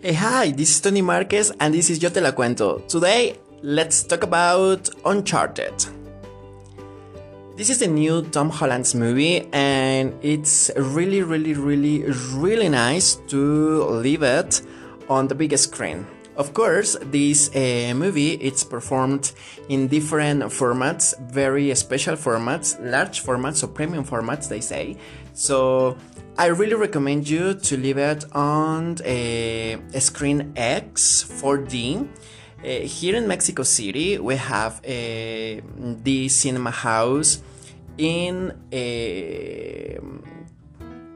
[0.00, 2.86] Hey, hi, this is Tony Marquez and this is Yo Te La Cuento.
[2.86, 5.74] Today, let's talk about Uncharted.
[7.56, 13.82] This is the new Tom Holland's movie and it's really, really, really, really nice to
[13.86, 14.62] leave it
[15.08, 16.06] on the biggest screen.
[16.36, 19.32] Of course, this uh, movie it's performed
[19.68, 24.96] in different formats, very special formats, large formats, or premium formats, they say.
[25.38, 25.96] So
[26.36, 32.08] I really recommend you to leave it on a, a screen X 4D.
[32.58, 35.60] Uh, here in Mexico City, we have uh,
[36.02, 37.40] the cinema house
[37.96, 40.00] in uh,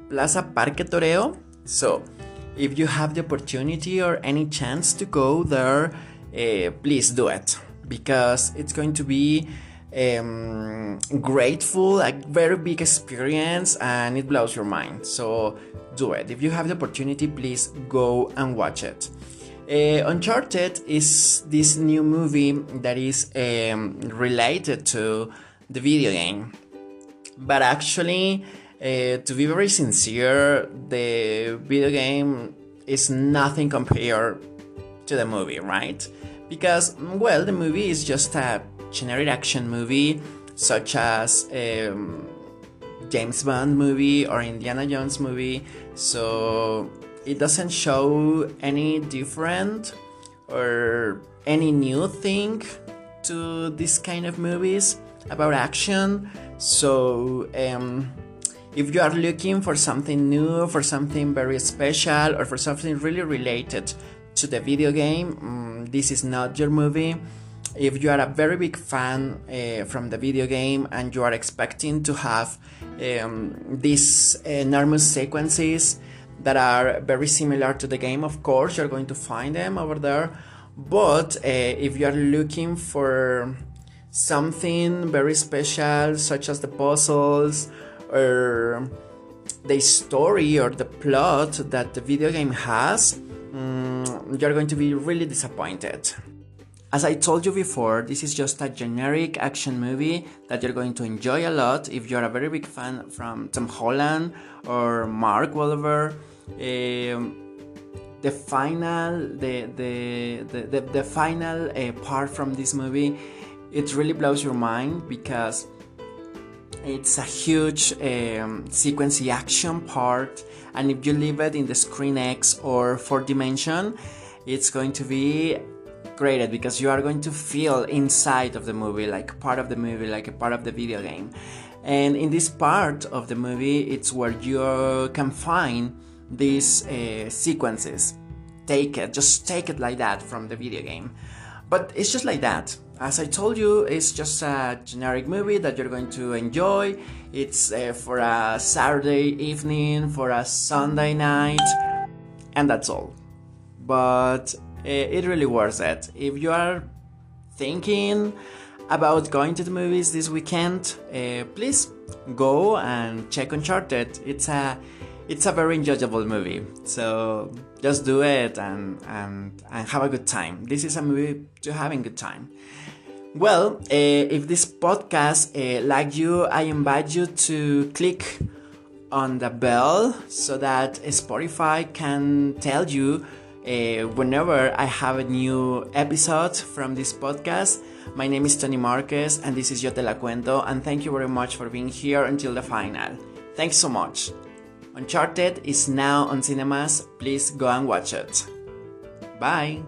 [0.08, 1.36] Plaza Parque Toreo.
[1.64, 2.04] So
[2.56, 5.86] if you have the opportunity or any chance to go there,
[6.32, 7.58] uh, please do it
[7.88, 9.48] because it's going to be
[9.96, 15.06] um, grateful, a very big experience, and it blows your mind.
[15.06, 15.58] So
[15.96, 16.30] do it.
[16.30, 19.10] If you have the opportunity, please go and watch it.
[19.70, 25.32] Uh, Uncharted is this new movie that is um, related to
[25.70, 26.52] the video game,
[27.38, 28.44] but actually
[28.82, 32.54] uh, to be very sincere, the video game
[32.86, 34.42] is nothing compared
[35.06, 36.06] to the movie, right?
[36.48, 38.60] Because, well, the movie is just a
[38.92, 40.20] generic action movie,
[40.54, 42.28] such as um,
[43.08, 45.64] James Bond movie or Indiana Jones movie.
[45.94, 46.90] So
[47.26, 49.94] it doesn't show any different
[50.48, 52.62] or any new thing
[53.24, 54.98] to this kind of movies
[55.30, 56.30] about action.
[56.58, 58.12] So um,
[58.74, 63.22] if you are looking for something new, for something very special, or for something really
[63.22, 63.92] related
[64.36, 67.16] to the video game, um, this is not your movie.
[67.74, 71.32] If you are a very big fan uh, from the video game and you are
[71.32, 72.58] expecting to have
[73.00, 75.98] um, these enormous sequences
[76.40, 79.98] that are very similar to the game, of course, you're going to find them over
[79.98, 80.36] there.
[80.76, 83.56] But uh, if you are looking for
[84.10, 87.70] something very special, such as the puzzles,
[88.10, 88.86] or
[89.64, 93.18] the story or the plot that the video game has,
[93.54, 96.12] um, you're going to be really disappointed.
[96.94, 100.92] As I told you before, this is just a generic action movie that you're going
[100.94, 104.34] to enjoy a lot if you're a very big fan from Tom Holland
[104.66, 106.12] or Mark Wahlberg.
[106.50, 107.34] Um,
[108.20, 113.16] the final, the the the, the, the final uh, part from this movie,
[113.72, 115.66] it really blows your mind because
[116.84, 120.44] it's a huge um, sequence action part,
[120.74, 123.96] and if you leave it in the Screen X or 4 dimension,
[124.44, 125.56] it's going to be
[126.16, 129.76] great because you are going to feel inside of the movie, like part of the
[129.76, 131.30] movie, like a part of the video game.
[131.84, 135.98] And in this part of the movie, it's where you can find
[136.30, 138.14] these uh, sequences.
[138.66, 141.14] Take it, just take it like that from the video game.
[141.68, 142.76] But it's just like that.
[143.00, 146.96] As I told you, it's just a generic movie that you're going to enjoy.
[147.32, 151.58] It's uh, for a Saturday evening, for a Sunday night,
[152.52, 153.12] and that's all.
[153.84, 154.54] But
[154.88, 156.10] it really worth it.
[156.14, 156.82] If you are
[157.56, 158.32] thinking
[158.90, 161.88] about going to the movies this weekend, uh, please
[162.36, 164.20] go and check Uncharted.
[164.26, 164.78] It's a
[165.28, 166.66] it's a very enjoyable movie.
[166.84, 170.64] So just do it and and and have a good time.
[170.64, 172.50] This is a movie to having good time.
[173.34, 178.38] Well, uh, if this podcast uh, like you, I invite you to click
[179.10, 183.24] on the bell so that Spotify can tell you
[183.66, 187.82] uh, whenever I have a new episode from this podcast.
[188.14, 191.12] My name is Tony Marquez and this is Yo Te La Cuento and thank you
[191.12, 193.16] very much for being here until the final.
[193.54, 194.32] Thanks so much.
[194.94, 197.08] Uncharted is now on cinemas.
[197.18, 198.46] Please go and watch it.
[199.40, 199.82] Bye.